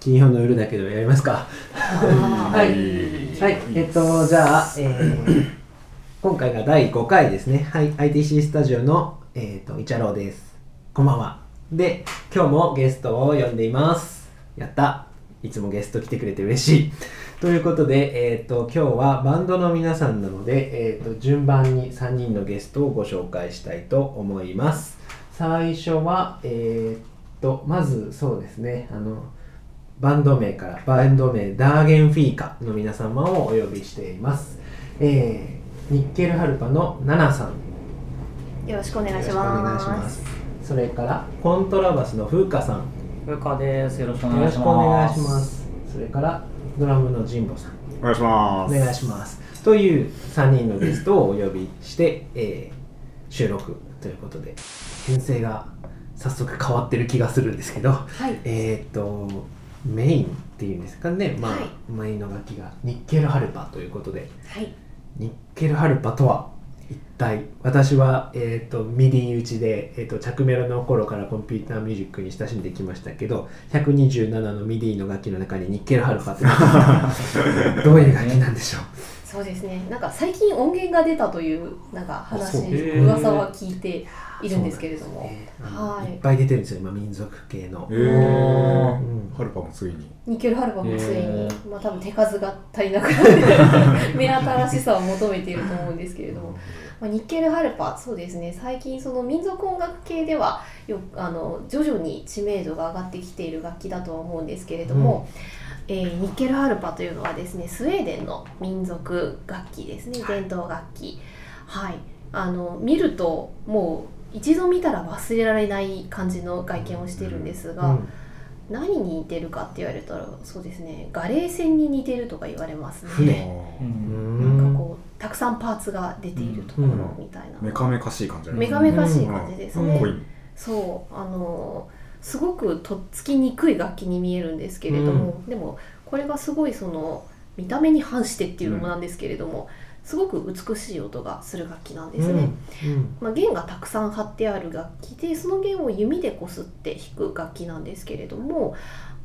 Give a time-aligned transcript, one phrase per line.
[0.00, 1.46] 金曜の夜だけどやりますか。
[1.74, 5.50] はい、はい、えっとじゃあ、えー、
[6.22, 7.68] 今回が第5回ですね。
[7.70, 7.92] はい。
[7.92, 10.56] ITC スタジオの、えー、とイチャローです。
[10.94, 11.42] こんばんは。
[11.70, 14.30] で今日もゲストを呼んでいます。
[14.56, 15.06] やった。
[15.42, 16.92] いつもゲスト来てくれて嬉しい。
[17.42, 24.98] ということで、えーと、今日はバンドの皆さんなので、えーと、順番に3人のゲストをご紹介したいと思います。
[25.32, 28.88] 最初は、えーと、まずそうですね。
[28.90, 29.24] あの
[30.00, 34.58] バンド名からバンド名ダーゲンフィーカの皆様をお呼びしています、
[34.98, 38.68] えー、ニッケルハルパのナナさん。
[38.68, 40.22] よろしくお願いします。
[40.62, 42.84] それからコントラバスの風花さん。
[43.26, 44.00] 風花です。
[44.00, 45.68] よろしくお願いします。
[45.92, 46.44] それから
[46.78, 47.72] ドラムの神保さん。
[48.00, 48.74] お願いします。
[48.74, 49.62] お願いします。
[49.62, 54.54] という3人のゲストをお呼びして、えー、収録ということで
[55.06, 55.66] 編成が
[56.16, 59.28] 早速変わってる気がするんですけど、はい、えっ、と
[59.84, 60.28] メインっ
[60.58, 64.72] ていうんですかね、まあ、はい、メインの楽器がニッケルハルパということで、はい、
[65.16, 66.50] ニッケルハルパとは
[66.90, 76.44] 一体私は、えーと、ミディ打ちで、えーと、着メロの頃からコンピューターミュージックに親しんできましたけど127のミディの楽器の中にニッケルハルパって
[77.84, 79.80] どういう楽器なんでしょうそうですね。
[79.88, 82.58] なんか最近音源が出たというなんか話
[82.98, 84.04] 噂は聞いて
[84.42, 87.98] いるんですけれども、ね、はい、いっぱい出てるんですよ今民族系の、えー。
[87.98, 90.10] うん、ハルパもついに。
[90.26, 96.58] ニケルハルパもついに、まあ多分手数が足りなくなって目新しさを求めていると思うんですけれども、
[97.00, 97.96] まあ、ニッケルハルパ。
[97.96, 98.52] そうですね。
[98.52, 105.26] 最近その民族音楽系ではよあの徐々に知名度が上がってきている楽器だとは思うんですけれども、
[105.88, 110.22] うん、えー、ニッケルハルパというのはですねスウェーデンの民族楽器ですね。
[110.28, 111.18] 伝統楽器。
[111.66, 111.94] はい。
[112.32, 118.08] あの見るともう一度見たら忘れられない感じの外見をしているんですが、うん。
[118.68, 123.48] 何に似てるかって言われたらそうですねガレー線に似てるとか言われますね。
[123.80, 126.88] なんかこうたくさんパーツが出ているところ
[127.18, 127.58] みたいな。
[127.60, 128.50] メカメカしい感じ。
[128.50, 130.00] メカメカしい感じですね。
[130.56, 131.88] そうあの
[132.20, 137.24] すごくとっつきにくい楽器に見えるんですけれども、でもこれがすごいその
[137.56, 139.68] 見た目に反してっていうのもなんですけれども、
[140.04, 142.48] すごく美しい音がする楽器なんですね、
[142.84, 142.92] うん。
[142.92, 148.74] うん、まあ、弦がたくさん張ってある楽器でその弦を弓でこすって弾く楽器なんですけれども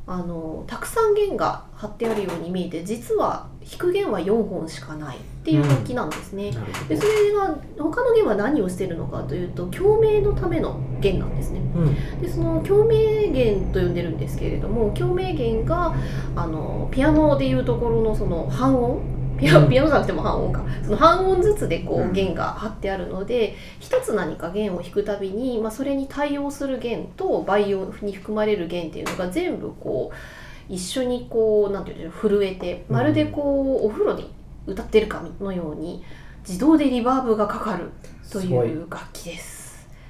[0.08, 15.94] あのたくさん弦が張ってあるように見えて実は弾く弦は4本しかないっていう楽器なんですね、うん、でそれが他の弦は何をしてるのかというと共鳴のための弦なんですね、うん、でその共鳴弦と呼んでるんですけれども共鳴弦が
[16.36, 19.00] あのピアノでいうところのその半音
[19.38, 20.64] ピアピアノじゃなくても半音か。
[20.84, 34.32] その半音ずつでこう弦が張ってあるので一つ何か弦を弾くたびに、まあ、それに対応する弦と倍音に含まれる弦っていうのが全部こう一緒にこうなんていうの震えてまるでこうお風呂に
[34.66, 36.04] 歌ってるかのように
[36.46, 37.90] 自動でリバーブがかかる
[38.30, 39.56] という楽器です。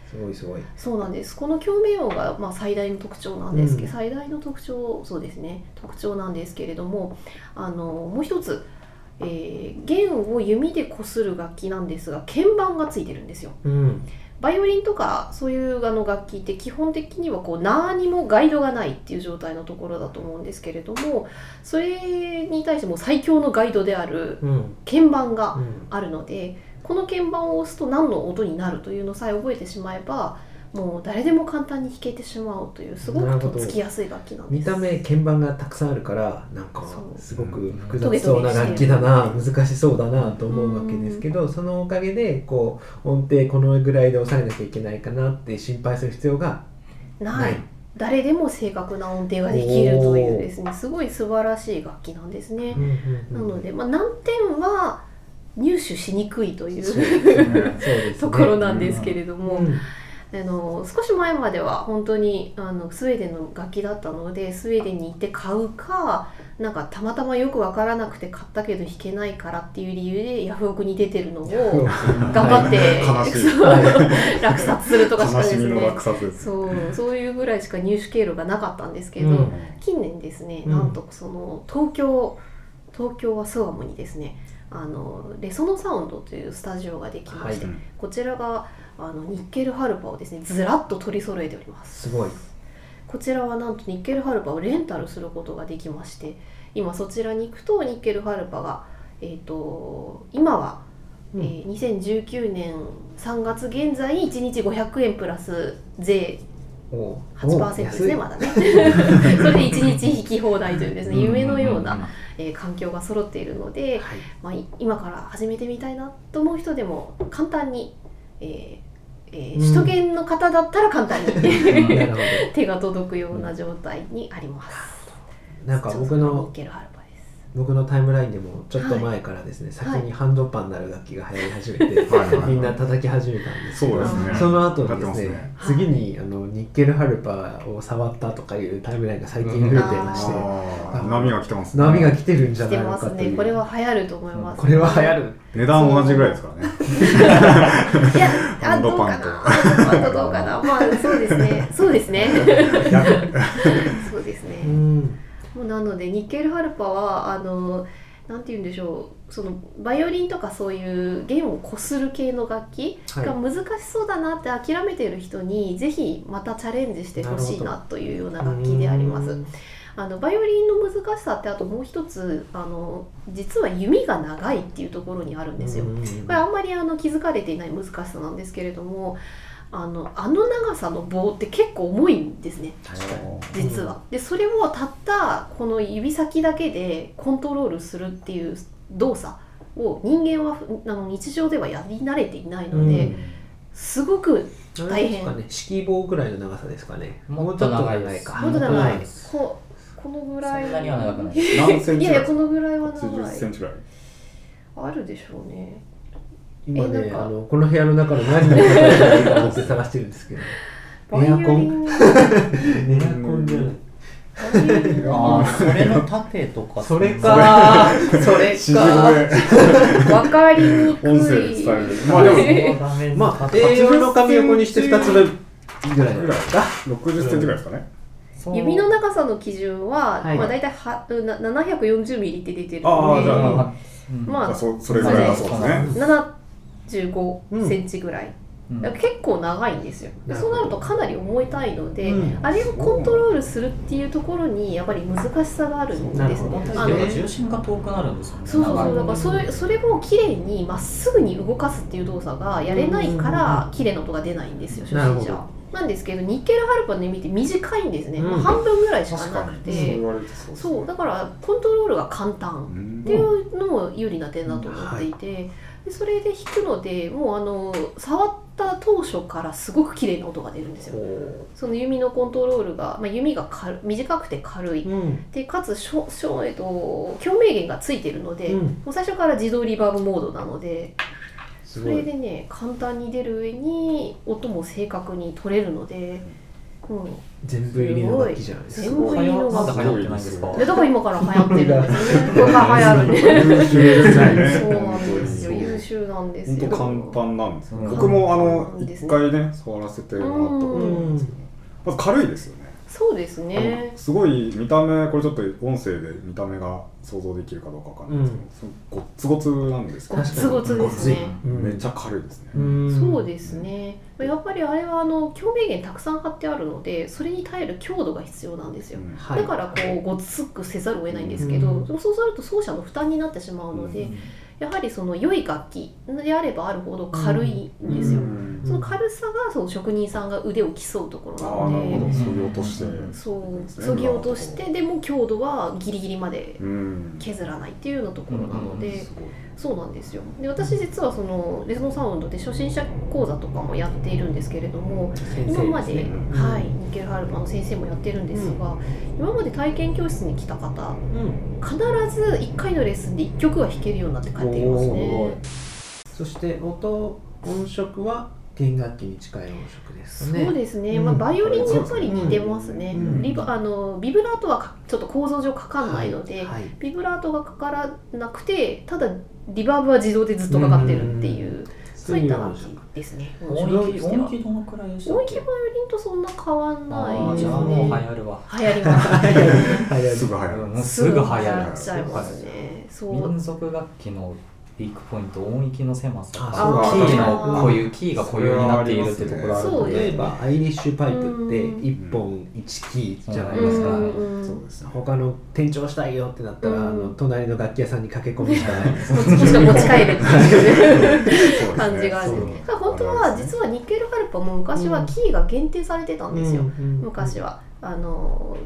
[0.09, 0.63] すごいすごい。
[0.77, 1.37] そうなんです。
[1.37, 5.65] この共鳴音がまあ最大の特徴なんですけど、うん、最大の特徴そうですね。
[5.75, 7.19] 特徴なんですけれども
[7.55, 8.65] あのもう一つ
[9.21, 13.53] えー、弦を弓でこする楽器なんですが鍵盤がついてるんですよ。
[13.65, 14.03] うん。
[14.41, 21.27] バイオリンとかそういうあの楽器って基本的にはこう何もガイドがないっていう状態のところだと思うんですけれども
[21.63, 24.39] それに対しても最強のガイドである
[24.85, 30.39] 鍵盤があるので、この鍵盤を押すと何の音になるというのさえ覚えてしまえば
[30.77, 34.59] もう誰でも簡単に弾けてしまうというすごくとっつきやすい楽器なんです。
[34.61, 36.85] 見た目鍵盤がたくさんあるからなんか
[37.17, 46.65] すごく複雑そうな楽器だな難しそうだなと思うわけですけどそのおかげでこう音程このぐらいで抑えなきゃいけないかなって心配する必要が
[47.19, 47.57] ない。
[47.97, 52.77] 誰でも正確な音程ができるというですねすごい素晴らしい楽器なんですね。
[53.33, 55.03] なので、まあ、難点は
[55.57, 56.85] 入手しにくいという、
[58.21, 59.55] ところなんですけれども。
[59.55, 59.75] うん
[60.33, 73.03] あの少し前までは本当にあのスウェーデンの楽器だったのでスウェーデンに行って買うかなんかたまたまよく分からなくて買ったけど弾けないからっていう理由でヤフオクに出てるのを頑張って
[74.43, 75.57] 落札するとかしかです。
[75.59, 82.37] ねそうそういうぐらいしか入手経路がなかったんですけど、うん、近年ですねなんとその東京
[82.93, 84.37] 東京はスワムにですね
[84.71, 88.67] あのレソノサウンドというスタジオができまして、はい、こちらが
[88.99, 92.09] あのニッケルハルパをですねずらっと取り揃えております。
[92.09, 92.31] すごい。
[93.07, 96.37] こちらはなんとニッケルハルパをレンタルすることができまして
[96.75, 98.85] 今そちらに行くとニッケルハルパが、
[99.21, 100.83] えーと、今は、
[101.35, 102.75] うん、えー、2019年
[103.17, 106.41] 3月現在1日500円プラス税。
[106.89, 108.47] 8%ですねまだね。
[108.55, 112.09] それで1日引き放題というですね夢のような、
[112.39, 117.97] えー、環境が揃っているので、はい、まあ、今から始めてみたいなと思う人でも簡単に、
[118.41, 118.87] えー
[119.33, 121.33] えー、首都圏の方だったら簡単に。
[122.55, 124.97] 手が届くような状態にあります。
[125.67, 126.51] なんか僕の
[127.57, 141.85] 僕のタイムラインでもちょっと前からですね、はい、先にハンドパンなる楽器が流行り始めて、はい、みんな叩き始めたんですけど、ね、その後にですね、ね、次にあのニッケルハルパーを触ったとかいうタイムラインが最近増えていまして、うん、波が来てますね。
[141.85, 145.33] 波が来てるんじゃないかという、ね、これは流行ると思います、これは流行る。
[145.55, 146.75] 値段同じぐらいですからね。
[148.15, 148.29] いや
[148.61, 149.29] ハンドパンと。
[149.31, 150.63] ハンドどうかな。
[150.63, 151.69] まあそうですね。
[151.75, 152.29] そうですね。
[154.11, 155.19] そうですね、 うん
[155.65, 157.87] なのでニッケルハルパはあの
[158.29, 169.45] なんて言うんでしょうそのバイオリンとかそういう弦をこする系の楽器が難しそうだなって諦めている人に、ぜひまたチャレンジしてほしいなというような楽器であります。
[169.99, 175.87] あのバイオリンの難しさってあともう一つあの実は弓が長いっていうところにあるんですよ。
[175.87, 175.91] こ
[176.29, 179.17] れあんまりあの気づかれていない難しさなんですけれども
[179.73, 182.73] あのあの長さの棒って結構重いんですね
[183.53, 184.01] 実は。
[184.11, 188.57] でそれをたったこの指先だけでコントロールするっていう
[188.93, 189.35] 動作
[189.77, 193.17] を人間はあの日常ではやり慣れていないので、うん、
[193.75, 194.47] すごく
[194.89, 195.25] 大変。
[195.27, 197.23] ね、指揮棒ぐらいの長さですかね。
[197.29, 198.41] もっと長いですか。
[198.41, 198.99] もっと長い。
[199.33, 199.61] こ
[199.97, 200.63] このぐらい。
[200.65, 201.37] そんなには長くない。
[201.37, 201.57] い？
[201.57, 203.35] やいやこのぐらいは長い。
[203.35, 203.75] センチぐらい。
[204.77, 205.83] あるでしょうね。
[206.67, 210.41] 今ねあのこの部屋の中の何に答えたらいいか思って探してるんですけど
[211.23, 213.87] エアコン エアコンじゃない
[214.37, 216.83] ああ、それの盾とか。
[216.83, 217.89] それか。
[218.23, 220.15] それか。
[220.15, 221.11] わかりにくい。
[221.11, 221.89] 音声伝える。
[222.07, 225.39] まあでも、まあ A4 の紙横にして二つ分
[225.97, 226.65] ぐらいですか。
[226.87, 227.89] 六十センチぐらいですかね。
[228.53, 231.07] 指の長さの基準は、まあ大体は
[231.41, 236.07] 七百四十ミリって出てるので、まあそそれぐらいだそうですね。
[236.89, 238.33] 15センチぐらい、
[238.71, 240.11] うん、結構長いんですよ。
[240.27, 246.65] でそうなるとかなり重たいので、うん、あれをコントロールするっていうところにやっぱり難しさがあるんですね。
[246.77, 248.43] あの重心が遠くなるんですよね。
[248.47, 248.95] そうそうそう。
[248.95, 260.01] だからそれそれをきれいにまっすぐに動かすっていう動作がやれないから綺麗な音が出ないんですよ初心者なんですけどニッケルハルパの耳って短いんですね、うん、半分ぐらいしかなくて。
[260.55, 263.03] そうだからコントロールが簡単。
[263.03, 265.51] っていうのも有利な点だと思っていて、はい。
[265.85, 270.97] でそれで弾くのでもうあの触った当初からすごく綺麗な音が出るんですよ。
[271.55, 280.95] その弓のコントロールが、まあ、弓が軽短くて軽い、うん、でかつしょしょ、えっと、共鳴弦がついてるので、うん、もう最初から自動リバーブモードなので
[281.83, 286.21] それでね簡単に出る上に音も正確に取れるので。
[287.45, 288.87] 全部入りの楽器じゃないですか。
[288.87, 289.77] 全部入りの楽器。
[289.77, 290.53] 流行ってないですか。
[290.53, 292.29] だから今から流行ってるんですよね。
[292.33, 293.17] これが流行るね。
[294.61, 295.51] そうなんですよ。
[295.51, 296.57] 優秀なんですよ。
[296.61, 297.75] 本当簡単なんです。
[297.75, 301.39] 僕もあの一回ね触らせてもらったことあるんですけど、
[301.87, 302.66] まず軽いですよね。
[302.97, 303.93] そうですね。
[303.95, 314.01] すごい見た目これちょっと音声で見た目が想像できるかどうかわかんないですけど、うん、ごっつごつなんですごつごつですね、めっちゃ軽いですね、そうですね。
[314.19, 324.09] やっぱりあれはあの共鳴源たくさん貼ってあるのでそれに耐える強度が必要なんですよ、うん、だからこうごつくせざるを得ないんですけど、そうすると奏者の負担になってしまうので、
[324.59, 325.95] やはりその良い楽器
[326.25, 328.21] であればあるほど軽いんですよ、
[328.65, 332.13] その軽さがその職人さんが腕を競うところなので。
[332.13, 332.85] そぎ落として。
[333.13, 333.71] そう。
[333.71, 336.59] そぎ落としてでも強度はギリギリまで
[337.19, 339.05] 削らないっていうようなところなので、
[339.57, 340.23] そうなんですよ。
[340.41, 345.13] で私実はそのレゾノサウンドで初心者講座とかもやっているんですけれども、
[345.49, 348.77] 今まで、はい、ニケル・ハルパの先生もやってるんですが、
[349.19, 350.95] 今まで体験教室に来た方、
[351.63, 351.77] 必
[352.15, 355.39] ず1回のレッスンで1曲は弾けるようになって帰っていますね。
[356.15, 360.45] そして音音色は弦楽器に近い音色ですね。
[360.45, 360.97] そうですね。
[360.97, 362.95] うん、まあバイオリンにやっぱり似てますね。
[362.97, 366.47] うん、リブあのビブラートはちょっと構造上かかんないので、はい。
[366.47, 369.15] はい、ビブラートがかからなくて、ただ
[369.49, 371.61] リバーブは自動でずっとかかってるっていう。
[371.61, 371.67] うん
[372.07, 372.61] そういった楽器
[372.95, 373.35] ですね。
[373.43, 377.51] 音域音域どのくらいでした音域バイオリンとそんな変わんないですね。
[377.51, 378.41] もう流行るわ。
[378.57, 379.27] 流行ります。
[379.27, 380.15] 流行る。
[380.15, 380.83] すぐ流行る。
[380.85, 382.87] すぐ流行っちゃいますね。
[382.89, 383.13] そう。
[383.29, 384.37] 民族楽器の
[384.79, 394.91] ウィークポイント音域の狭さあそうキーの固有キーが固有になっているってところあるそうです例えばアイリッシュパイプって1本1キーじゃないですか、そうですね。
[394.93, 396.89] 他の転調したいよってなったら、うん。
[396.89, 402.33] あの隣の楽器屋さんに駆け込むしかないですもしくは持ち帰るっていうそうですね感じがある。
[402.79, 407.63] 本当は実はニッケルハルパも昔はキーが限定されてたんですよ、昔は。
[407.81, 408.57] あの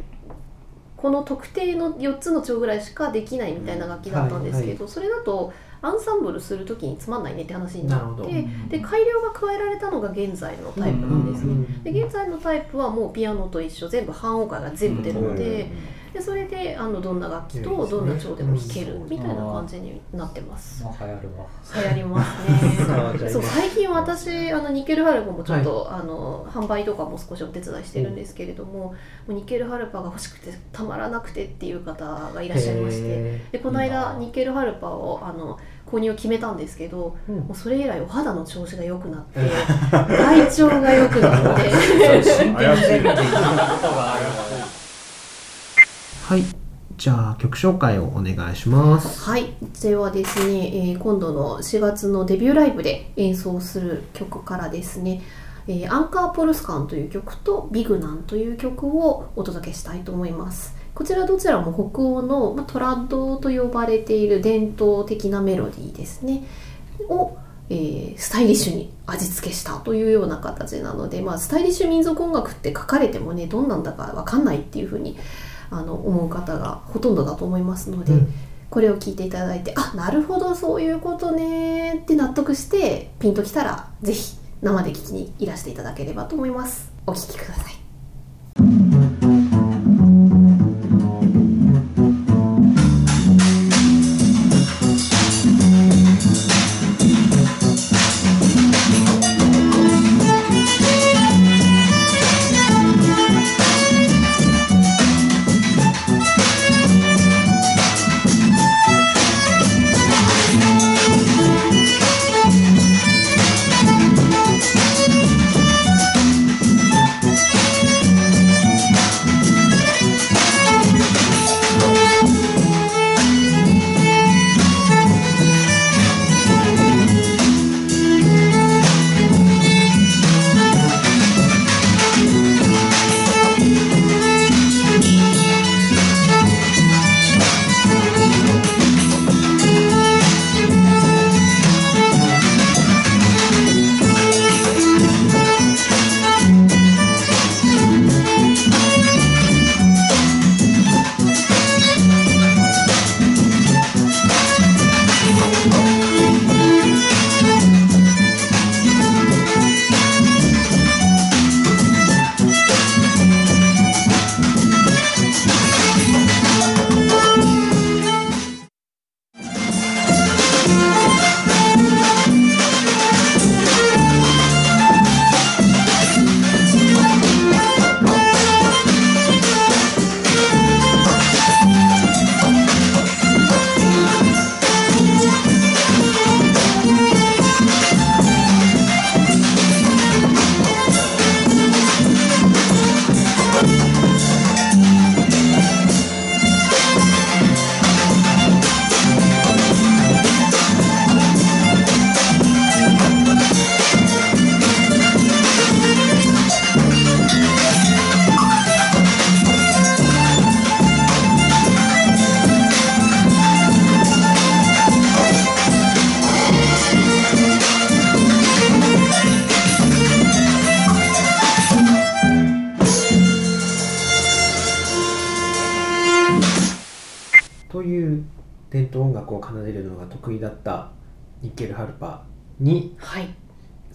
[0.96, 5.52] この特定の4つの調ぐらいしかできないみたいな楽器だったんですけど、それだと
[5.82, 11.52] アンサンブルする時につまんないねって話になってで改良が加えられたのが現在のタイプなんですね。
[11.52, 15.70] うんで現在のタイプはもうピアノと一緒全部半音階が全部出るので,、
[16.12, 19.08] でそれであのどんな楽器とどんな調でも弾けるうん。
[19.08, 20.82] みたいな感じになってます。
[20.82, 23.28] まあ流行るわ流行りますね。
[23.30, 28.94] そう最近私あのニッケルハルパもちょっと、あの販売とかも少しお手伝いしてるんですけれども、も
[29.28, 35.58] うニッケルハルパが欲しくてたまらなくてっていう方がいらっしゃいましてへでこの間ニッケルハルパをあの
[35.90, 37.38] 購入を決めたんですけどーうん。
[37.40, 39.40] もうそれ以来お肌の調子が良くなって
[39.90, 41.70] 体調が良くなって
[46.30, 46.44] はい。
[46.96, 49.28] じゃあ曲紹介をお願いします。
[49.28, 49.52] はい。
[49.82, 55.22] ではですね、えー今度の4月のデビューライブで演奏する曲からですね
[55.66, 60.76] えーアンカーポルスカンという曲とビグナンという曲をお届けしたいと思います。
[60.94, 66.44] こちらどちらも北欧の、まあ、トラッドと呼ばれている伝統的なメロディーですね
[67.08, 67.36] を、
[67.70, 75.18] えースタイリッシュに味付けしたというような形なので、まあ、スタイリッシュ民族音楽って書かれてもねどんなんだかわかんないっていうふうに
[75.70, 78.32] あの思う方がほとんどだと思いますので、うん。
[78.70, 86.92] これを聞いていただいてあなるほどそういうことねって納得してピンときたらぜひ生で聞きにいらしていただければと思います。
[87.06, 87.68] お聞きくださ
[89.26, 89.29] い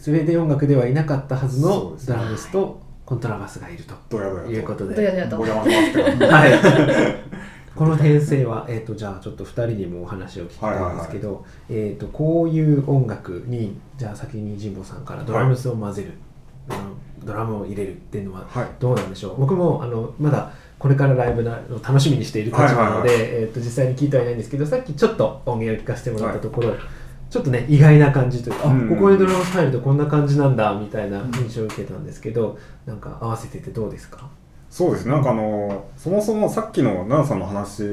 [0.05, 3.95] スウェーデン音楽ではいなかったはずのドラムスとコントラバスがいると。
[4.51, 4.93] いうことで、
[7.75, 16.11] この編成は、えー、とじゃあちょっと2人にもお話を聞きたいんですけど、えー、とこういう音楽にじゃあ先に神保さんからドラムスを混ぜる、
[16.69, 16.79] あの
[17.23, 18.67] ドラムを入れるっていうのははい。
[18.79, 19.39] どうなんでしょう？
[19.39, 26.75] 僕もあのまだこれからライブなのを楽しみにしている立場なので、はいはいえー、と実際に聞いてはいないんですけどさっきちょっと音源を聞かせてもらったところ、
[27.29, 28.89] ちょっとね意外な感じというか、あうん。
[28.89, 34.29] ここでドラムス入るとこんな感じなんだみたいな印象を受けたんですけど、なんか合わせててどうですか？
[34.69, 35.11] そうですね。
[35.11, 37.83] なんかあのそもそもさっきの奈々さんの話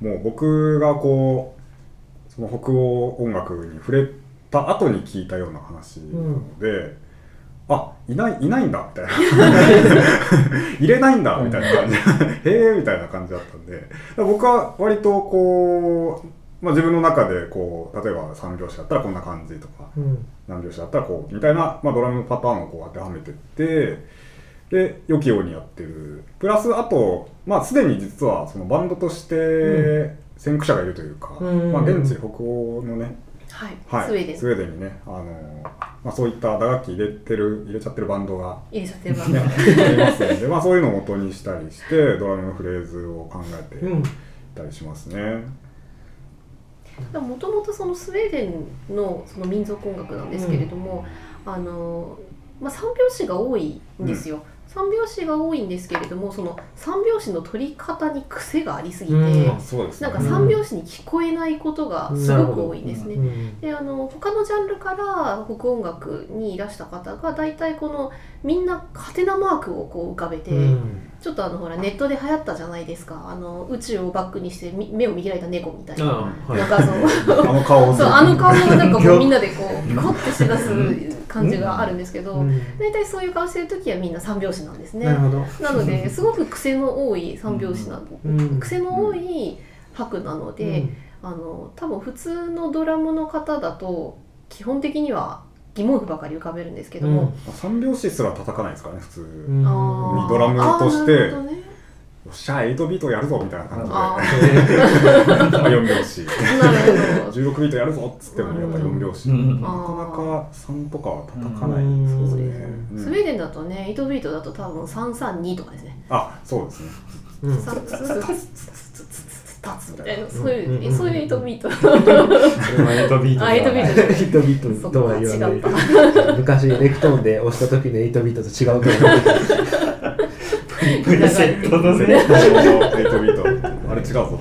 [0.00, 1.54] も僕がこ
[2.28, 4.08] うその北欧音楽に触れ
[4.50, 6.96] た後に聞いたような話なので、
[7.68, 9.10] あいないいないんだみたいな。
[10.78, 11.96] 入れないんだみたいな感じ。
[11.96, 13.88] へえみたいな感じだったんで。
[14.16, 16.28] 僕は割とこう、
[16.64, 23.98] まあ、自分の中でこう例えば3拍子だったらこんな感じとか、うん、何拍子だったらこうみたいな、まあ、ドラムパターンをこう当てはめてって
[24.70, 26.24] で良きようにやってる。
[26.38, 33.14] プラスあとまあすでに実はそのバンドとして先駆者がいるというか、うん、まあ、現地北欧のね
[33.50, 34.38] はい、はい、スウェーデン。
[34.38, 35.24] スウェーデンにねあの、
[36.02, 43.88] まあ、そういった打楽器入れてる入れちゃってるバンドが入れちゃってるバンドが、ありますので、まあ、そういうのを元にしたりしてドラムのフレーズを考えてい
[44.54, 45.44] たりしますね。
[47.12, 48.52] もともとそのスウェーデ
[48.90, 51.04] ンのその民族音楽なんですけれども、
[51.46, 52.18] うん、あの
[52.60, 54.36] まあ、三拍子が多いんですよ。
[54.36, 54.42] うん
[54.74, 59.22] 三拍子が多いんですけれどもその三拍子の取り方に癖がありすぎて、うん。
[59.22, 59.46] ね、
[60.00, 63.14] なんか三拍子に聞こえないことがすごく多いんですね。
[63.14, 68.10] うん、であの他のジャンルから北音楽にいらした方が大体この
[68.42, 73.30] みんなハテナマークをこう浮かべて、うん、ちょっとあのほらネットで流行ったじゃないですか。
[73.30, 80.68] あの宇宙をバックにして目を見開いた猫みたいな、はい、なんかそのあの顔そう あの顔をなんかこうみんなでこうコッてしだす
[81.26, 82.44] 感じがあるんですけど、
[82.78, 85.06] 大体そういう顔してる時はみんな三拍子なんですね。
[85.06, 89.58] なのですごく癖の多い三拍子な、うん、癖の多い
[89.94, 90.90] 拍なので、
[91.22, 94.18] あの多分普通のドラムの方だと
[94.50, 95.42] 基本的には
[95.74, 99.20] 疑問符ばかり浮かべるんですけども、うん、三拍子すら叩かないですからね普通。
[99.48, 99.64] に
[100.28, 101.64] ドラムとして、ね、
[102.24, 103.96] よっしゃ8ビートやるぞみたいな感じで。
[103.96, 106.22] 4 拍子。
[106.22, 116.04] 16ビートやるぞっつってもやっぱ4拍子、うん、なかなか3とかは叩かないですね、うん、スウェーデンだとね8ビートだと多分332とかですね。
[116.08, 116.90] あそうですね、
[117.42, 117.56] うん、
[119.64, 120.28] 立つみたいな。
[120.28, 121.70] そういう、そういう8ビート。
[121.70, 121.98] それは
[123.08, 125.52] 8ビートあ8ビート8ビートとは言わない。
[126.38, 129.14] 昔エレクトーンで押した時の8ビートと違うと思
[131.04, 132.04] プリセットのね。
[132.16, 134.40] 8ビートあれ違うぞ。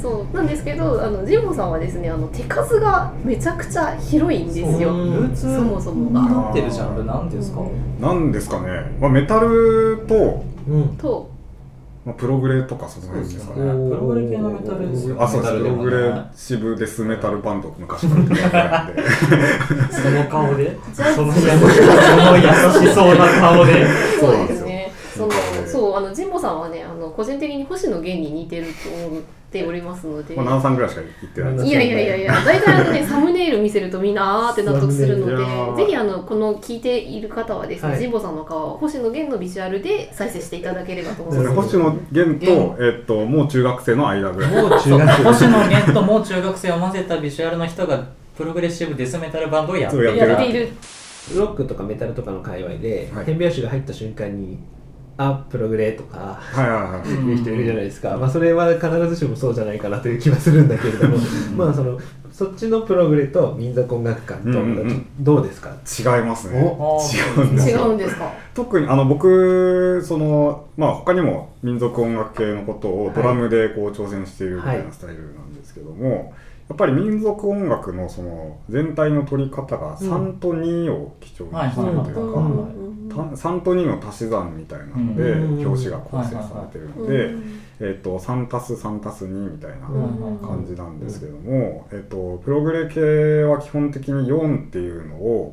[0.00, 4.90] そうなんですけどあのジンボさんはですねあの手数がめちゃくちゃ広いんですよ。
[5.34, 6.26] そもそもが。
[6.26, 7.60] なってるジャンルなんですか？
[8.00, 11.29] なんですかね、まあ、メタルと、うん、と
[12.10, 13.56] まあ、プログレとかその辺ですかね。
[13.56, 15.54] プログレ系のメタルですよ、あ、そうです。
[15.58, 19.02] プログレシブデスメタルバンド昔からって
[19.94, 20.76] その顔で？
[20.92, 23.86] そのその優しそうな顔で？
[24.18, 24.92] そうですね。
[25.16, 25.32] その
[25.66, 28.70] そうあの神保さんはねあの個人的に星野源に似てると
[29.50, 31.68] ておりますので、まあ、7さんぐらいしか言ってない。
[31.68, 41.54] いやいやいやいや大体あのねサムネイル見せるとみんなあーって納得するのでぜひあのこの聞いている方はですね、はい、神保さんの顔星野源のビジュアルで再生していただければと思います。
[41.54, 44.50] 星野源と,、えっともう中学生の間ぐらい。
[44.50, 45.24] もう中学生。
[45.24, 50.68] 星野源ともう中学生を混ぜたビジュアルの人がプログレッシブデスメタルバンドをやっている。
[51.36, 54.58] ロックとかメタルとかの界隈で、はい、変拍子が入った瞬間に
[55.22, 61.18] あプログレとか、はいう人いるじゃないですか、まあ、それは必ずしもそうじゃないかなという気はするんだけれども
[61.56, 61.98] まあその
[62.32, 64.58] そっちのプログレと民族音楽館と
[65.20, 66.58] どうですか、違いますね。
[66.58, 68.32] 違うんです違うんですか？
[68.54, 76.32] 特にあの僕その、まあ、他にも民族音楽系のことをドラムでこう挑戦しているみたいなスタイルなんですけども、はい
[76.70, 82.40] やっぱり民族音楽のその全体の取り方が3と2を基調にしてるというか、
[83.34, 85.32] 3と2の足し算みたいなので
[85.66, 87.30] 表紙が構成されてるので、
[87.80, 95.52] えー、と3たす3たす2みたいな感じなんですけども、えー、とプログレ系は基本的に4っていうのを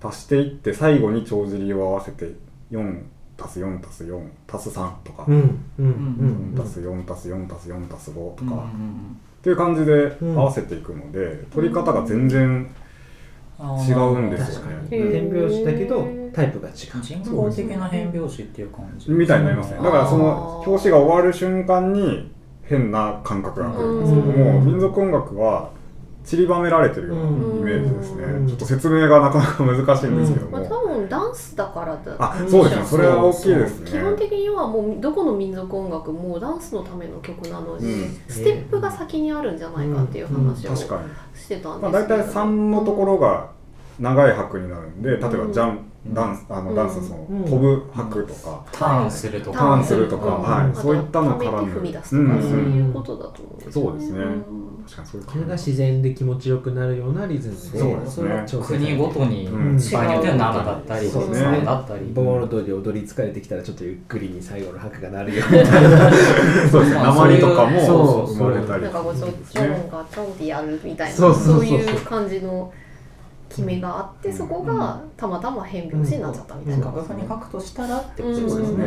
[0.00, 2.34] 足していって最後に帳尻を合わせて
[2.70, 3.02] 4
[3.36, 8.70] 足す4足す4足す3とか、4足す4足す4足す4足す5とか。
[9.42, 12.72] っていう感じで合わせていくので、うん、取り方が全然
[13.60, 14.86] 違うんですよね。
[14.88, 16.74] 変拍子だけどタイプが違う。
[17.02, 19.10] 人工的な変拍子っていう感じ。
[19.10, 19.78] みたいになりますね。
[19.78, 22.30] だからその表紙が終わる瞬間に
[22.62, 25.70] 変な感覚が来るんですけども、民族音楽は
[26.24, 30.60] 散りばめられてるようなイメージですね、うん、ちょっと説明がなかなか難しいんですけども、う。
[30.60, 32.84] ん、まあ、多分ダンスだからだあそうですね。
[32.84, 33.90] それは大きいですね。
[33.90, 43.50] 基本的にはもうどこの民族音楽もダンスのための曲なので、うん、ステップが先にあるんじゃないかっていう話をしてたんですけど、まあ、大体3のところが
[43.98, 49.58] 長い拍になるんで例えばジャン、ダンスあのダンスその、飛ぶ拍とか、ターンするとか。
[49.58, 54.24] ターンするとか、はい、そういったのからむ踏み出すとか、そういうことだと思うんですそうですね、
[54.82, 57.78] 確かにそういうこれが自然で気持ちよくなるようなリズムで。
[57.78, 58.62] そうですね。
[58.66, 59.78] 国ごとにうん。
[59.78, 61.48] 場合によっては生だったりそうですね。
[61.48, 62.06] 3だったり。
[62.06, 65.48] 盆踊り踊り疲れてきたらちょっとゆっくりに最後の拍が鳴るよう
[66.68, 66.96] そうですね。
[66.96, 71.54] まあ鉛とかもそう生まれたりなんかこうちょちょんがちょんってやるみたいなそうそうそう。
[71.56, 72.72] そういう感じの
[73.52, 78.86] 決めがあってそこがたまたま変拍子になっちゃったみたいな、楽譜に書くとしたらってことですね、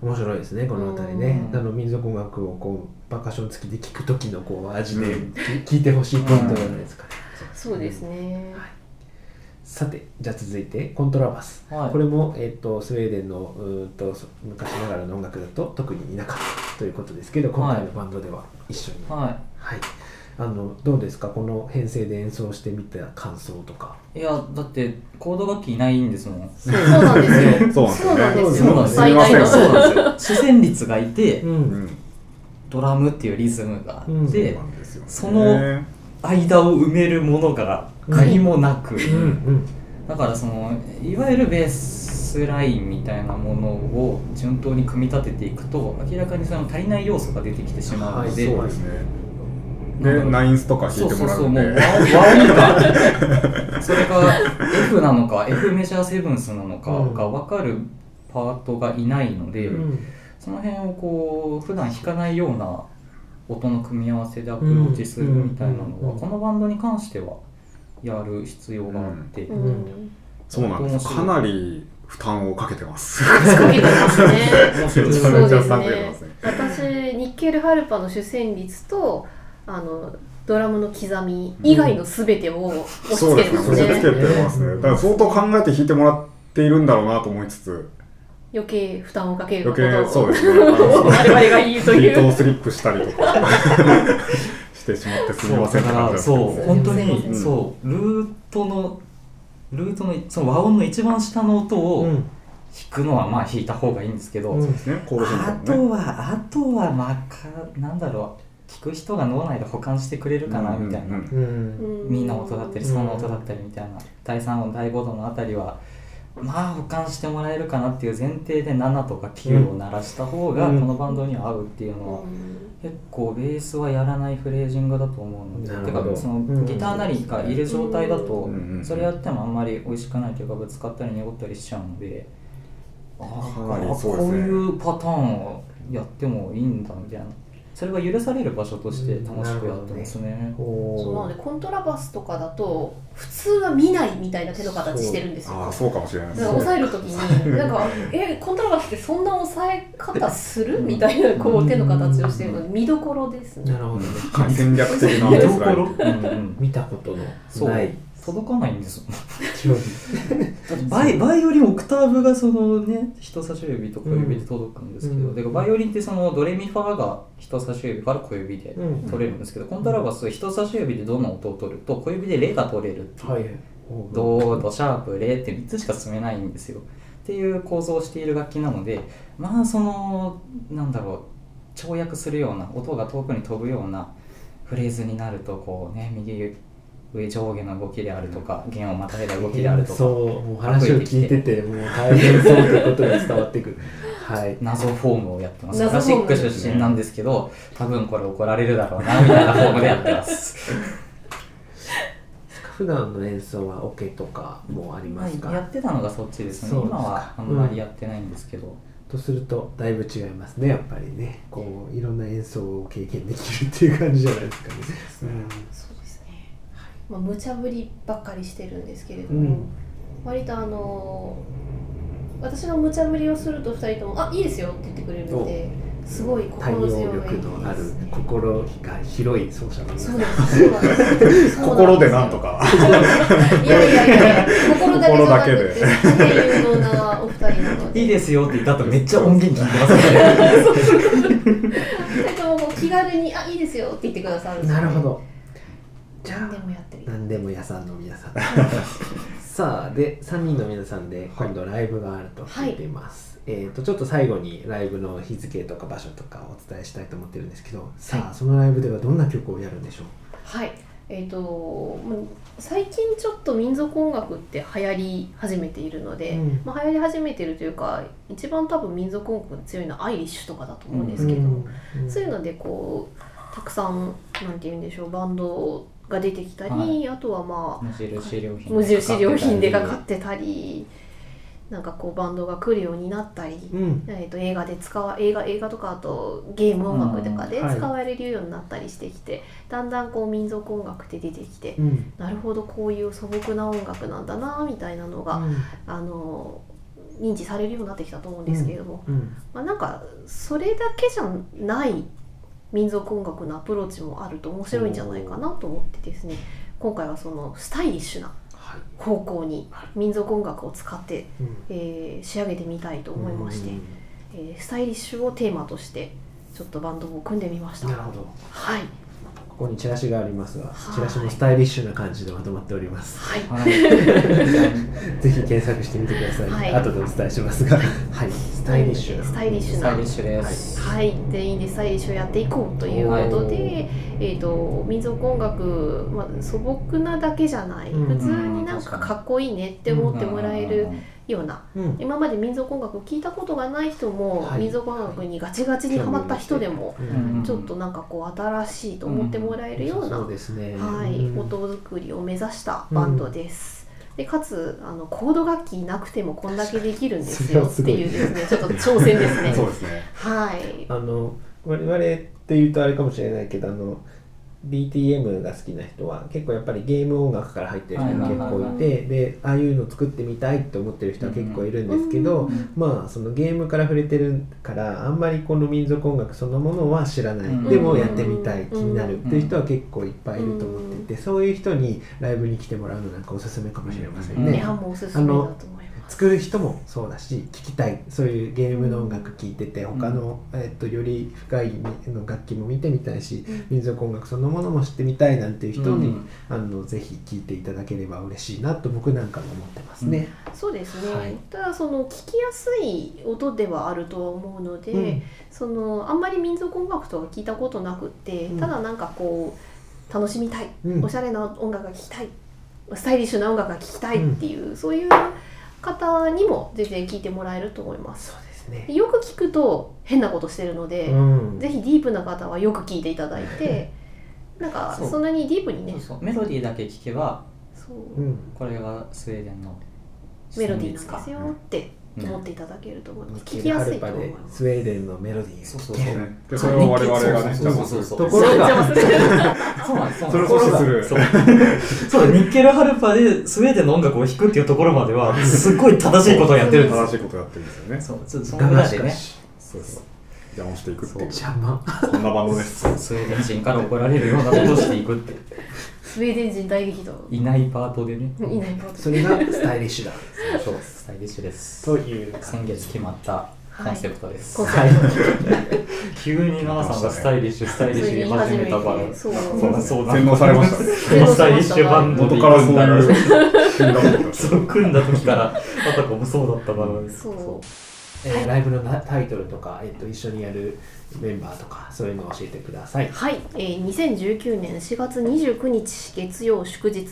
[0.00, 1.60] 面白いですねこの辺りね、うん。
[1.60, 5.16] あの民族音楽をこうパーカッション付きで聴く時のこう味で
[5.66, 7.04] 聴いてほしいポイントじゃないですか。
[7.04, 7.10] ね、
[7.54, 8.54] そうですね、
[9.64, 11.90] さてじゃあ続いてコントラバス、はい。
[11.90, 16.38] これも、えっとスウェーデンのうーんとそ昔ながらの音楽だと特にいなかっ
[16.72, 18.98] たということですけど今回のバンドでは一緒に。
[19.08, 19.80] ははい、
[20.40, 21.28] あのどうですか？
[21.28, 23.96] この編成で演奏してみた感想とか。
[24.14, 26.50] いいやだってコード楽器いないんですもん。
[26.56, 27.72] そうなんですよ。
[27.72, 27.92] そうなんですよ。
[27.92, 28.74] ねそうなんですよ。
[28.74, 30.36] そう最大のすいませんそうなんですよ。
[30.36, 31.54] 主旋律がいてううん。
[31.86, 31.90] ん
[32.70, 34.62] ドラムっていうリズムがあって、うん。
[35.06, 35.82] その
[36.22, 39.66] 間を埋めるものが何もなく、うん。
[40.06, 40.72] だからその
[41.02, 49.27] いわゆるベースラインみたいなものを順当に組み立てていくと明らかにその足りない要素が出てきてしまうので、はいそうですね
[50.00, 54.40] でナインスとか弾そいうてそうそうもうもらうワワオがそれが
[54.86, 57.78] F なのか F メジャーセブンスなのかが分かる
[58.32, 59.98] パートがいないので、うん。
[60.38, 62.82] その辺をこう普段弾かないような
[63.48, 67.36] 音の組み合わせでアプローチするみたいなのうんはこのバンドに関しては
[68.02, 70.10] やる必要があって、うんうん
[70.48, 73.22] そうなんですかなり負担をかけてます。
[73.22, 74.32] かけてますね。
[74.86, 75.90] めちゃめちゃてますね。
[75.90, 76.78] ね私
[77.18, 79.26] ニッケル・ハルパの主旋律と
[79.68, 83.90] あのドラムの刻み以外の全てを押しそう付けてますねですね。
[83.90, 84.74] 押し付けてますね。
[84.76, 87.90] だから相当考えて弾いてもらっているんだろうなと思いつつ。
[88.54, 90.58] 余計負担をかけること余計そうをですね。
[90.64, 92.12] 我々が言うとビいう。
[92.12, 93.34] ートをスリップしたりとか。
[94.72, 97.34] してしまってすみませんって感じなんですけどそう本当に、うん。
[97.34, 99.00] そうルートの
[99.72, 102.24] ルートのその和音の一番下の音を弾うん。
[102.90, 105.02] くのはまあ弾いた方がいいんですけど、うんですね。
[105.04, 105.98] コード進あとは
[106.32, 111.24] あとはまあかなんだろう聞く人が脳内で保管してくれるかなみたいな、うん。
[111.24, 115.80] うんうんミの音だったりソの音だったりみたいな、第3音第5度のあたりは
[116.36, 120.86] まあ保管してもらえるかなっていう前提で7とか9を鳴らした方がこうん。
[120.86, 122.68] のバンドには合うっていうのは、うん。
[122.80, 125.86] 結構ベースはやらないフレージングだと思うので。
[125.86, 126.64] てかそのうん。
[126.64, 128.48] ギターなりがいる状態だと
[128.82, 132.28] それやってもあんまり美味しくないというかぶつかったり濁ったりしちゃうので
[133.18, 137.26] ああこういうパターンをやってもいいんだみたいな
[137.78, 140.52] それが許される場所として楽しくやってますね。
[140.58, 145.54] おそうなのでコントラバスとかだと普通は見ないみたいな手の形してるんですよ。
[145.54, 153.72] ああそうかもしれないでだからすね押さえるときに なんか「えコントラバスってそんな押さえ方する?」みたいなこう手の形をしてるので見どころですね。
[153.72, 154.06] なるほどね。
[154.32, 157.12] は い戦略的な見どころ、うんうん、見たこと
[157.64, 157.94] のない
[158.28, 159.06] 届かないんです
[160.90, 165.34] バイバイオリンオクターブがそのね人差し指と小指で届くんですけど、うん。
[165.34, 173.44] でバイオリンってそのドレミファが人差し指から小指でうん取れるんですけど、コントラバス人差し指でどの音を取ると小指でレが取れるっていう、はい。
[174.12, 176.80] ドドシャープレって3つしか進めないんですよ。
[176.80, 179.00] っていう構造をしている楽器なので
[179.38, 181.26] まあそのなんだろ
[181.76, 184.10] う跳躍するような音が遠くに飛ぶような
[184.64, 186.56] フレーズになるとこうね右
[187.14, 193.78] 上上下の動きであるとか弦をまたいだ動きであるとかそうもう話を聞いててもう大変そうってことが伝わってくる。
[194.28, 194.58] はい。
[194.60, 195.78] 謎フォームをやってます。
[195.78, 200.56] ク謎ラシックフォーム出身なんですけど多分これ怒られるだろうなみたいなフォームでやってます。
[202.76, 206.78] 普段の演奏はオケとかもありますか、やってたのがそっちですね。
[206.78, 208.76] 今はあんまりやってないんですけど、
[209.08, 211.40] とするとだいぶ違いますねやっぱりね。
[211.50, 214.74] こういろんな演奏を経験できるっていう感じじゃないですかね。
[214.82, 215.30] そうですね、
[217.08, 219.68] まあ、無茶ぶりばっかりしてるんですけれども、うん。
[220.24, 221.36] 割とあの
[222.40, 225.70] 私の無茶ぶりをすると2人とも「あいいですよ」って言ってくれるので
[226.04, 227.02] すごい心強い。
[227.04, 228.66] 力のあるですね心が
[229.02, 231.60] 広い奏者の皆さそうんですそうです。
[231.64, 232.60] 心でなんとか。
[233.64, 234.46] いやいやいや
[234.78, 235.74] 心だけで。
[236.18, 238.00] 大変有能なお二人なので。
[238.00, 239.94] いいですよって言った後めっちゃ音源聞いてます
[241.72, 241.78] ね。
[242.80, 245.20] 気軽に「あいいですよ」って言ってくださるなるほど。
[246.24, 246.76] じゃ何であもや
[247.08, 248.32] 何でも屋さんの皆さん。
[249.40, 260.06] さあで3人の皆さんで今度ライブがあると聞いています、えっ、とちょっと最後にライブの日付とか場所とかお伝えしたいと思ってるんですけどさあ、はいそのライブではどんな曲をやるんでしょう？
[260.44, 260.70] はい。
[261.08, 262.18] えーとまあ
[262.58, 266.60] 最近ちょっと民族音楽って流行り始めているので、うん。
[266.64, 271.44] まあ、流行り始めてるというか一番多分民族音楽が強いのはアイリッシュとかだと思うんですけど、う
[272.04, 272.08] ん。
[272.08, 280.86] そういうのでこうたくさんなんて言うんでしょうバンドが出てきたり、はあとはまあ無印良品無印良品でかかってたり
[281.70, 284.04] なんかこうバンドが来るようになったり、うん。
[284.06, 287.76] えー、と映画で使わ映画映画とかあとゲーム音楽とかでうんはい。
[287.76, 292.12] 使われるようになったりしてきて、だんだんこう民族音楽って出てきて、うん。
[292.16, 295.42] なるほどこういう素朴な音楽なんだなみたいなのが、
[295.86, 296.62] あの
[297.20, 299.36] 認知されるようになってきたと思うんですけれども、うん。
[299.52, 302.02] まあ、なんかそれだけじゃない
[302.72, 306.36] 民族音楽のアプローチもあると面白いんじゃないかなと思ってですね
[306.78, 311.56] 今回はそのスタイリッシュなはい方向に民族音楽を使って、うん。
[311.70, 313.82] えー仕上げてみたいと思いまして、うん。
[314.34, 316.12] えースタイリッシュをテーマとして
[316.54, 317.88] ちょっとバンドを組んでみました。
[317.88, 318.26] なるほど。
[318.50, 318.82] はい、
[319.58, 320.94] ここにチラシがありますがはい。
[320.94, 323.18] チラシもスタイリッシュな感じでまとまっております。
[323.18, 323.72] はい、はい。
[325.20, 326.74] ぜひ検索してみてください、はい。
[326.74, 327.76] 後でお伝えしますが。
[327.76, 327.82] は
[328.24, 328.30] い。
[328.30, 329.18] スタイリッシュ。
[329.18, 329.78] なスタイリッシュな。
[329.78, 333.90] スタイリッシュです、はい、全員でスタイリッシュをやっていこうということで、
[334.20, 338.16] えー、と民族音楽、まあ、素朴なだけじゃない、うん。
[338.16, 340.86] 普通になんかかっこいいねって思ってもらえる
[341.28, 341.96] ような、うん。
[342.00, 344.60] 今まで民族音楽を聞いたことがない人も、はい。
[344.60, 350.76] 民族音楽にガチガチにハマった人でも、うんちょっとなんかこう新しいと思ってもらえるような、そうですね。
[350.76, 351.38] はい、うん。
[351.38, 353.78] 音作りを目指したバンドです。
[354.18, 359.54] でかつあのコード楽器なくてもこんだけできるんですよっていうですねちょっと挑戦ですね。
[359.54, 360.02] そうですね。
[360.12, 360.86] はい。
[360.88, 363.98] あの我々って言うとあれかもしれないけどあの
[364.66, 377.64] DTM が好きな人は結構やっぱりゲーム音楽から入ってる人が結構いてでああいうの作ってみたいって思ってる人は結構いるんですけど、うんまあそのゲームから触れてるからあんまりこの民族音楽そのものは知らない、うん。
[377.64, 384.56] でもやってみたい、気になるっていう人はうん結構いっぱいいると思っていて、そういう人にライブに来てもらうのなんかおすすめかもしれませんうんね。
[384.56, 384.68] いや
[386.08, 388.02] 作る人もそうだし聴きたい。
[388.08, 391.72] そういうゲームの音楽聴いてて他の、えっとより深い
[392.08, 393.66] の楽器も見てみたいしうん。
[393.70, 396.28] 民族音楽そのものも知ってみたいなんていう人に、うん。
[396.48, 400.28] あのぜひ聴いていただければ嬉しいなと僕なんかも思ってますね。
[400.54, 401.36] そうですね、はい。
[401.50, 405.22] ただその聞きやすい音ではあるとは思うので、うん。
[405.50, 408.58] そのあんまり民族音楽とは聞いたことなくって、うん。
[408.58, 409.54] ただなんかこ
[410.10, 411.04] う楽しみたい、うん。
[411.04, 412.28] おしゃれな音楽が聴きたい。
[412.94, 415.10] スタイリッシュな音楽が聴きたいっていう、そういう
[415.80, 418.32] 方にも全然聞いてもらえると思います。
[418.32, 418.94] そうですね。
[418.94, 421.60] よく聞くと変なことしてるので、うん。
[421.60, 423.92] ぜひディープな方はよく聞いていただいて
[424.58, 425.94] なんかそんなにディープにね。
[426.20, 428.20] メロディーだけ聞けばそう。
[428.20, 429.76] うんこれがスウェーデンの
[430.56, 431.78] メロディーなんかですよって。
[431.78, 436.06] うん思っていただけると思います、ミッケル聞きやすいとハルパで思いますスウェーデンのメロディーそうそうそう。
[436.50, 438.18] でそれを我々がねそうそうそうそう。
[438.18, 438.68] ところが。
[438.68, 439.06] そうなんです。
[439.86, 440.30] そうなんです。
[440.30, 441.04] それを阻止する。
[441.04, 441.18] そう。
[442.10, 442.22] そう。
[442.22, 444.68] だニッケルハルパでスウェーデンの音楽を弾くっていう。
[444.68, 448.18] ところまではすごい正しいことをやってるんですよ正しいことやってるんですよねそう。
[448.26, 449.82] そそだの裏でねがしかしそう。
[449.82, 450.02] そう。
[450.56, 451.24] 邪魔していくっていう。
[451.24, 454.42] 邪魔そんなバンドですスウェーデン人から怒られるよう。
[454.42, 455.32] なことをしていくって
[456.18, 457.12] スウェーデン人大激怒。
[457.30, 458.28] いないパートでね。
[458.40, 460.12] いないことそれがスタイリッシュだ。
[460.58, 461.84] そうスタイリッシュです。
[461.84, 463.50] という先月決まった
[463.84, 464.90] コンセプトです、はい。
[466.20, 469.14] 急に奈々さんがスタイリッシュスタイリッシュ言い始めたから。
[469.14, 469.32] そう。
[469.80, 471.14] そう洗脳されました。
[471.14, 472.58] ねスタイリッシュバンドで元から
[474.34, 474.60] そう。
[474.60, 474.66] いう。
[474.66, 477.64] 組んだ時からあたかもそうだったからそう
[478.24, 480.78] えーライブのタイトルとか、えっと一緒にやる
[481.20, 483.08] メンバーとかそういうのを教えてください。
[483.08, 487.06] はい、えー、2019年4月29日月曜祝日、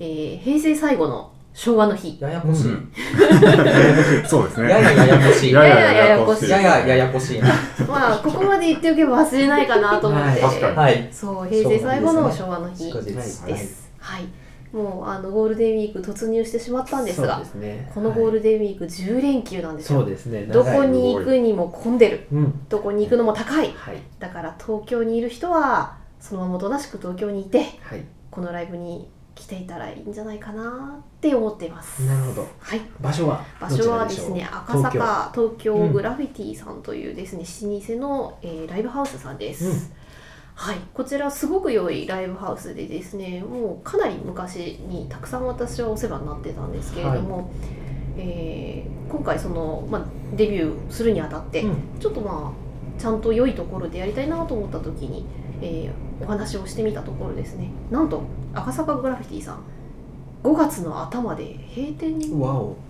[0.00, 2.18] えー平成最後の昭和の日。
[2.20, 2.92] ややこしい、うん。
[4.28, 4.68] そうですね。
[4.68, 5.52] ややややこしい。
[5.52, 6.50] やややややこしい。
[6.50, 7.40] ややややこしい。
[7.40, 7.48] な
[7.88, 10.40] まあここまで言っておけば忘れないかなと思って、はい。
[10.40, 10.76] 確かに。
[10.76, 11.08] はい。
[11.10, 13.52] そう平成最後の昭和の日です、はい。
[13.98, 14.28] はい
[14.76, 17.90] もうあのゴールデンウィーク突入してしまったんですがね。
[17.94, 20.42] このゴール、ルデンウィーク10連休なんですよ、そうですね。
[20.44, 22.66] どこに行くにも混んでるうん。
[22.68, 23.96] どこに行くのも高いはい。
[24.18, 28.04] だから東京にいる人はそのままおとなしく東京にいてはい。
[28.30, 32.48] このライブに来ていたらいいんじゃないかなって思っていますなるほど。
[32.58, 40.05] はい場所は場所はですね赤坂東京うんグラフィティさんというですね、老舗の、えーライブハウスさんです、うん
[40.56, 40.78] はい。
[40.94, 47.50] こちらすごく良いライブハウスでですねもうかなり昔にたくさん私はお世話になってたんですけれども、
[48.16, 52.00] えー今回その、まあ、デビューするにあたって、うん。
[52.00, 55.24] ちょっとまあちゃんと良いところでやりたいなと思った時に、
[55.62, 57.70] えーお話をしてみたところですね。
[57.90, 58.22] なんと
[58.54, 59.60] 赤坂グラフィティさん
[60.46, 62.30] 5月の頭で閉店に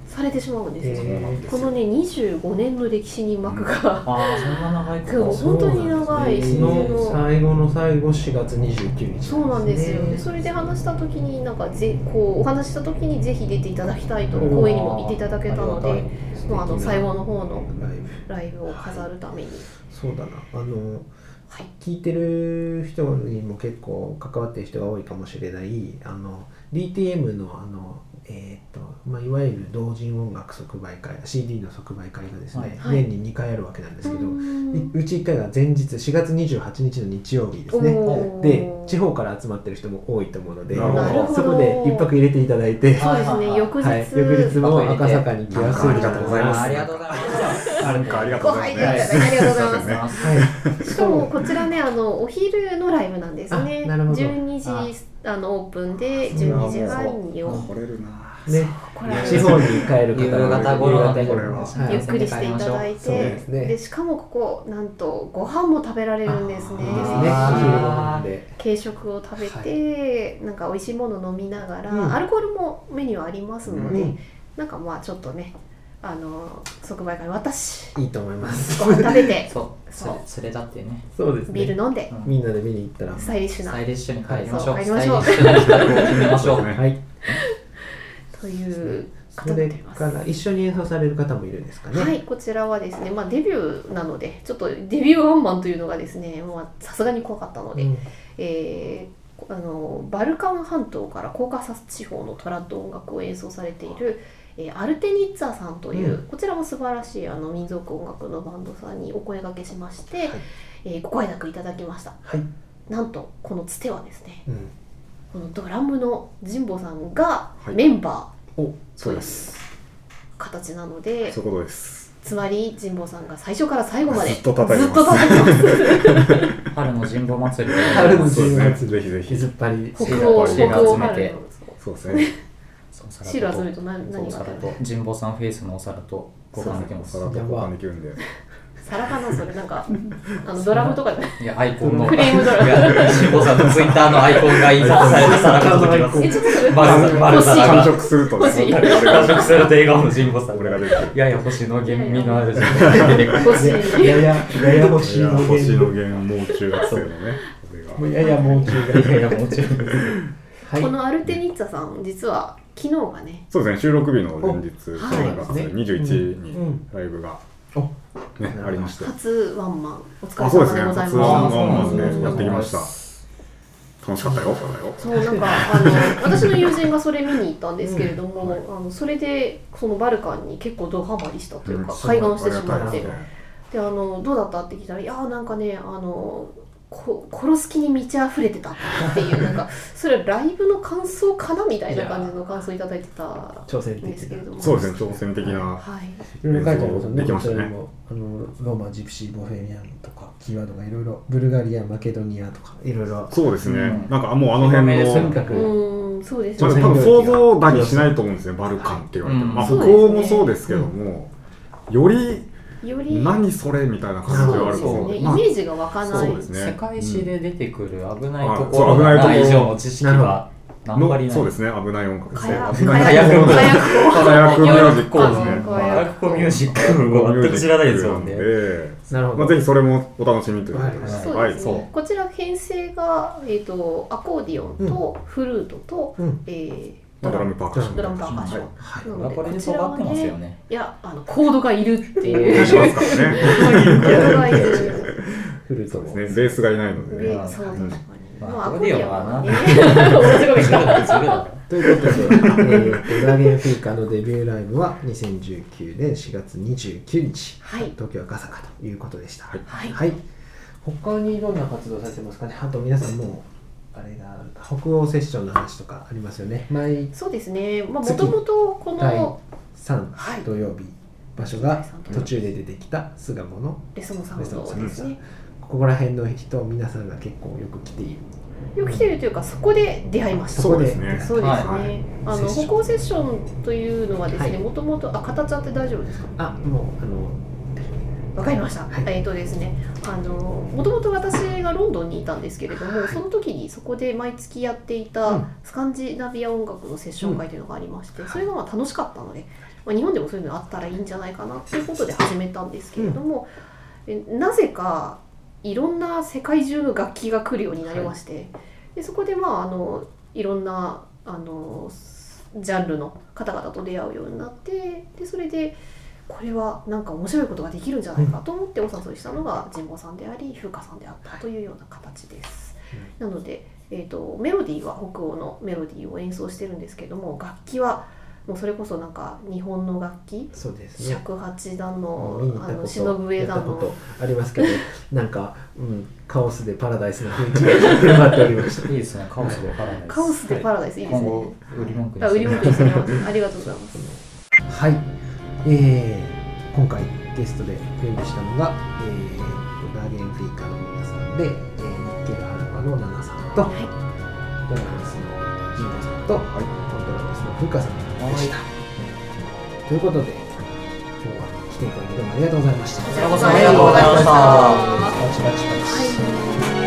[0.06, 1.48] されてしまうんですよ、へー。
[1.48, 7.10] このね25年の歴史に幕が、ああそんな長いそうこ本当に長いその。
[7.12, 16.02] 最後の最後4月29日そうなんですよ、でねそれで話した時になんかぜこうお話した時にぜひ出ていただきたいとおー公演にも行っていただけたので
[16.48, 17.64] もうあの最後の方の
[18.28, 18.66] ライブ。
[18.66, 19.48] を飾るために、
[19.90, 20.32] そうだな。
[20.52, 21.00] あの
[21.48, 32.96] はい、聞いてる人にも結構関わってる人が多いかもしれないあの DTM のあのえーとまあ、いわゆる同人音楽即売会 CD の即売会がですね、はい。
[33.04, 37.94] 年に2回あるわけなんですけど、うち1回が前日4月28日の日曜日ですね。
[38.42, 47.25] で地方から集まってる人も多いと思うのでそこで一泊入れていただいて、そうですね、はい翌日、はい、翌日も赤坂に来やすいありがとうございます
[47.92, 50.26] なんかありがとうごござい配ますありがとうございます。
[50.26, 50.84] はい。
[50.84, 53.82] しかもこちらねあのお昼のライブなんですね。
[53.84, 54.20] あなるほど。
[54.20, 54.70] 12時
[55.24, 55.36] あ。
[55.36, 58.66] のオープンで12時半にを来れるなね。
[59.28, 61.66] 地方に帰る方夕方頃夕方これは。
[61.66, 63.10] はいゆっくりしていただいて。
[63.10, 63.66] ですね。
[63.66, 66.78] でしかもここなんとご飯も食べられるんですね。
[68.58, 72.12] 軽食を食べて、なんか美味しいもの飲みながら、うん。
[72.12, 74.18] アルコールもメニューありますので、うん。
[74.56, 75.52] なんかまあちょっとね
[76.02, 78.82] あの即売会私いいと思います。
[78.84, 79.48] ご飯食べて。
[79.52, 79.92] そう。
[79.92, 80.14] そう。
[80.26, 81.00] それ連れ立ってね。
[81.16, 81.54] そうですね。
[81.54, 82.12] ビール飲んで。
[82.12, 82.30] うん。
[82.30, 83.18] みんなで見に行ったら。
[83.18, 83.70] スタイリッシュな。
[83.72, 84.74] スタイリッシュに帰りましょう。
[84.74, 85.22] はいそう帰りましょう。
[85.22, 86.60] スタイリッシュな企画を決めましょう。
[86.60, 86.98] はい
[88.40, 89.98] という方になっています。
[89.98, 92.00] から一緒に演奏される方もいるんですかね。
[92.00, 97.98] はい、こちらはですね、まあ、デビューなので、ちょっとデビューワンマンというのがですね、まあさすがに怖かったので、うん。
[98.38, 104.20] えーあのバルカン半島からコーカサス地方のトラッド音楽を演奏されている、
[104.56, 106.28] えーアルテニッツァさんという、うん。
[106.28, 110.28] こちらも素晴らしいあの民族音楽のバンドさんにお声掛けしまして、はい。
[110.84, 112.14] えーご快諾いただきました。
[112.22, 112.42] はい、
[112.88, 114.70] なんとこのつてはですね、うん、
[115.32, 117.74] このドラムの神保さんがはい。
[117.74, 119.56] メンバーおそうです。
[120.38, 122.14] 形なので、そういうことです。
[122.22, 125.62] つまり神保さんが最初から最後までずっと叩いてます。
[126.74, 127.80] 春の神保祭りで。
[127.94, 128.64] 春のそうですね。
[128.64, 129.30] 10月ぜひぜひ。
[129.34, 131.14] 水っ張り北欧北欧集めて。
[131.14, 131.40] 春の
[131.78, 132.45] そうですね
[132.96, 133.30] そう皿と。
[133.30, 134.72] シール集めると何何があると。
[134.82, 138.08] 神保さんフェイスのお皿と交換できます皿と交換できるんで
[138.88, 139.84] 皿かなそれなんか
[140.46, 141.22] あのドラムとかで。
[141.42, 142.06] いやアイコンの。
[142.06, 142.68] フレームドラム。
[142.68, 147.54] いや神保さんのツイッターのアイコンが印刷された皿が届きますえちょっとそれバルバル欲しい。
[147.56, 148.74] 皿完食するとね欲しい。
[148.74, 154.06] 俺完食がすると笑顔の神保さん俺が出てくるやや星の厳味のある神保さんが出てくる欲しい。
[154.06, 155.20] やややや星い。
[155.20, 157.12] やのもう中学生のね
[157.72, 159.12] 俺がもうややもう中がい。
[159.12, 159.32] やい。
[159.32, 159.70] やもちろん
[160.70, 160.82] はい。
[160.82, 163.46] このアルテニッツァさん実は昨日がね。
[163.48, 165.18] そうですね収録日の前日おはい。
[165.18, 166.88] 3月ね21にうん。
[166.92, 167.38] ライブが
[167.74, 167.80] お。
[167.80, 167.90] ね
[168.64, 169.06] ありまして。
[169.06, 170.02] 初ワンマン。
[170.22, 172.14] お疲れ様でござい初ワンますマンそうなんです。
[172.14, 172.78] ねでやってきました。
[174.06, 174.54] 楽しかったよ。
[174.98, 175.90] そうなんかあの
[176.22, 181.98] 私の友人がそれ見に行ったんですけれども、はいあのそれでそのバルカンに結構ドハマりしたというか、うん。
[181.98, 183.04] 開眼してしまって。
[183.72, 186.46] であのどうだったって聞いたら「いやーなんかねあの
[186.88, 188.74] こ殺す気に満ち溢れてた」っ
[189.14, 193.24] ていうなんか それライブの感想かなみたいな感じの感想いただいてた
[193.66, 194.60] 挑戦んですけれども。
[194.60, 196.46] そうですね挑戦的なはい。
[196.48, 197.16] いろいろ書いてありますよね。
[197.16, 197.70] できましたね。
[198.08, 203.28] あのローマジプシーボフェリアンとかキーワードがいろいろブルガリアマケドニアとかいろいろ。
[203.32, 203.80] そうですね。
[203.80, 204.06] うん。
[204.08, 206.62] なんかもうあの辺のとにかくうーんそうです。
[206.62, 211.30] まあ、ね多分想像だにしないと思うんですね、バルカンって言われても、うんまあ、北欧もそうですけども、
[211.90, 212.42] より
[212.84, 213.22] より。
[213.22, 215.44] 何それみたいな感じはあるとそう思うまあですね。
[215.44, 216.26] イメージが湧かない。
[216.26, 216.60] そうですね。
[216.66, 218.56] 世界史で出てくる危ないうん。
[218.56, 218.96] ところ。
[218.96, 220.50] があそう危ないの知識の
[220.86, 222.54] そうですね、危ない音楽ですね。
[222.54, 223.44] 火薬。
[223.44, 225.18] 火薬ミュージック。
[225.18, 225.62] ですね。
[225.66, 227.26] 火薬ミュージック。
[227.26, 228.26] を全く知らないですもん
[229.48, 230.98] ぜひそれもお楽しみということで。
[231.00, 231.08] はい。
[231.10, 231.22] す。
[231.24, 231.48] そう。
[231.48, 236.40] ですね、はいこちら編成が、えー、とアコーディオンとフルートと、うん。
[236.46, 237.96] えーまあドラムパーカッション。
[237.96, 239.08] ドラムパーカッション、はい。
[239.08, 240.38] なのでこれでこちらは尖ってますよね。
[240.38, 242.66] ねいやあのコードがいるっていう。
[242.66, 243.42] しますからね。
[243.42, 245.16] コードがいる
[245.66, 247.22] フルートもそうですね、ベースがいないのでね。
[247.24, 247.90] でそう確かに、
[248.40, 249.16] まあまあ、アコーディオンは
[251.68, 257.90] ということで、えー、とラーゲンフィーカーのデビューライブは2019年4月29日、はい。
[257.96, 259.46] 東京赤坂ということでした。
[259.46, 259.90] はい。
[259.90, 260.12] はい。
[260.84, 262.56] 他にどんな活動されてますかね？
[262.60, 263.55] あと皆さんもう
[263.96, 266.66] あれが北欧セッションの話とかありますよね。
[266.70, 267.82] 毎そうですね。
[267.82, 268.16] も月。
[268.16, 269.40] ともとこ第の
[269.74, 270.84] 3はい土曜日、
[271.36, 275.18] 場所が第途中で出てきた巣鴨のレソノサウンドですね。
[275.60, 278.18] ここら辺の人皆さんが結構よく来ている。
[278.74, 280.62] よく来てるというかそこで出会いました。
[280.62, 281.18] そうですね。
[281.26, 282.66] そうですね、はいあのセッション。
[282.66, 284.58] 歩行セッションというのはですねはい。
[284.58, 286.26] もともとあ形あって大丈夫ですか？
[286.38, 287.30] あもうあの
[288.36, 288.84] わかりました。
[288.84, 289.74] はい、えっ、ー、とですね、
[290.06, 299.46] あのもともと私がロンドンにいたんですけれども、はい、その時にそこで毎月やっていたスカンジナビア音楽のセッション会というのがありまして、うん、それがまあ楽しかったので、
[299.86, 303.48] まあ、日本でもそういうのあったらいいんじゃないかなということで始めたんですけれども、
[304.06, 305.20] うん、えなぜか
[305.62, 308.46] いろんな世界中の楽器が来るようになりまして、はい、
[308.96, 310.04] でそこでまああの
[310.34, 311.90] いろんなあの
[312.54, 315.74] ジャンルの方々と出会うようになってでそれで
[316.28, 322.76] これはなんか面白いことができるんじゃないかと思ってお誘いしたのが神保さんであり風花さんであったというような形です。
[323.18, 328.06] なので、えーと、メロディーは北欧のメロディーを演奏してるんですけども楽器は
[328.46, 330.48] もうそれこそなんか日本の楽器？
[330.52, 333.92] そうです、ね、尺八だのあの忍笛だの。
[334.20, 334.68] ありますけど
[335.12, 338.88] なんか、うん、カオスでパラダイスの雰囲気が 広がっておりました。
[338.88, 340.06] いいですねカオスでパラダイス。
[340.06, 341.28] カオスでパラダイスいいですね。
[341.76, 342.18] 売り文句
[342.66, 343.98] にしてますありがとうございます。
[344.80, 345.15] はい
[345.68, 347.02] えー、今回
[347.36, 349.36] ゲストでお呼びしたのが、えー、
[349.96, 351.52] ガーデンフリーカーの皆さんで、えー、
[352.24, 353.82] 日経ハルカの奈々さんと、はい、
[354.70, 355.26] ドラゴンスの
[355.74, 358.54] 神保さんと、はい、コントラバスの風花さんでした。
[359.88, 361.42] ということで、今日は
[361.72, 363.02] 来ていただきどうもありがとうございました。
[363.02, 364.30] こちらこそありがとうございました。
[364.30, 364.70] パ
[365.34, 366.85] チパチパチ。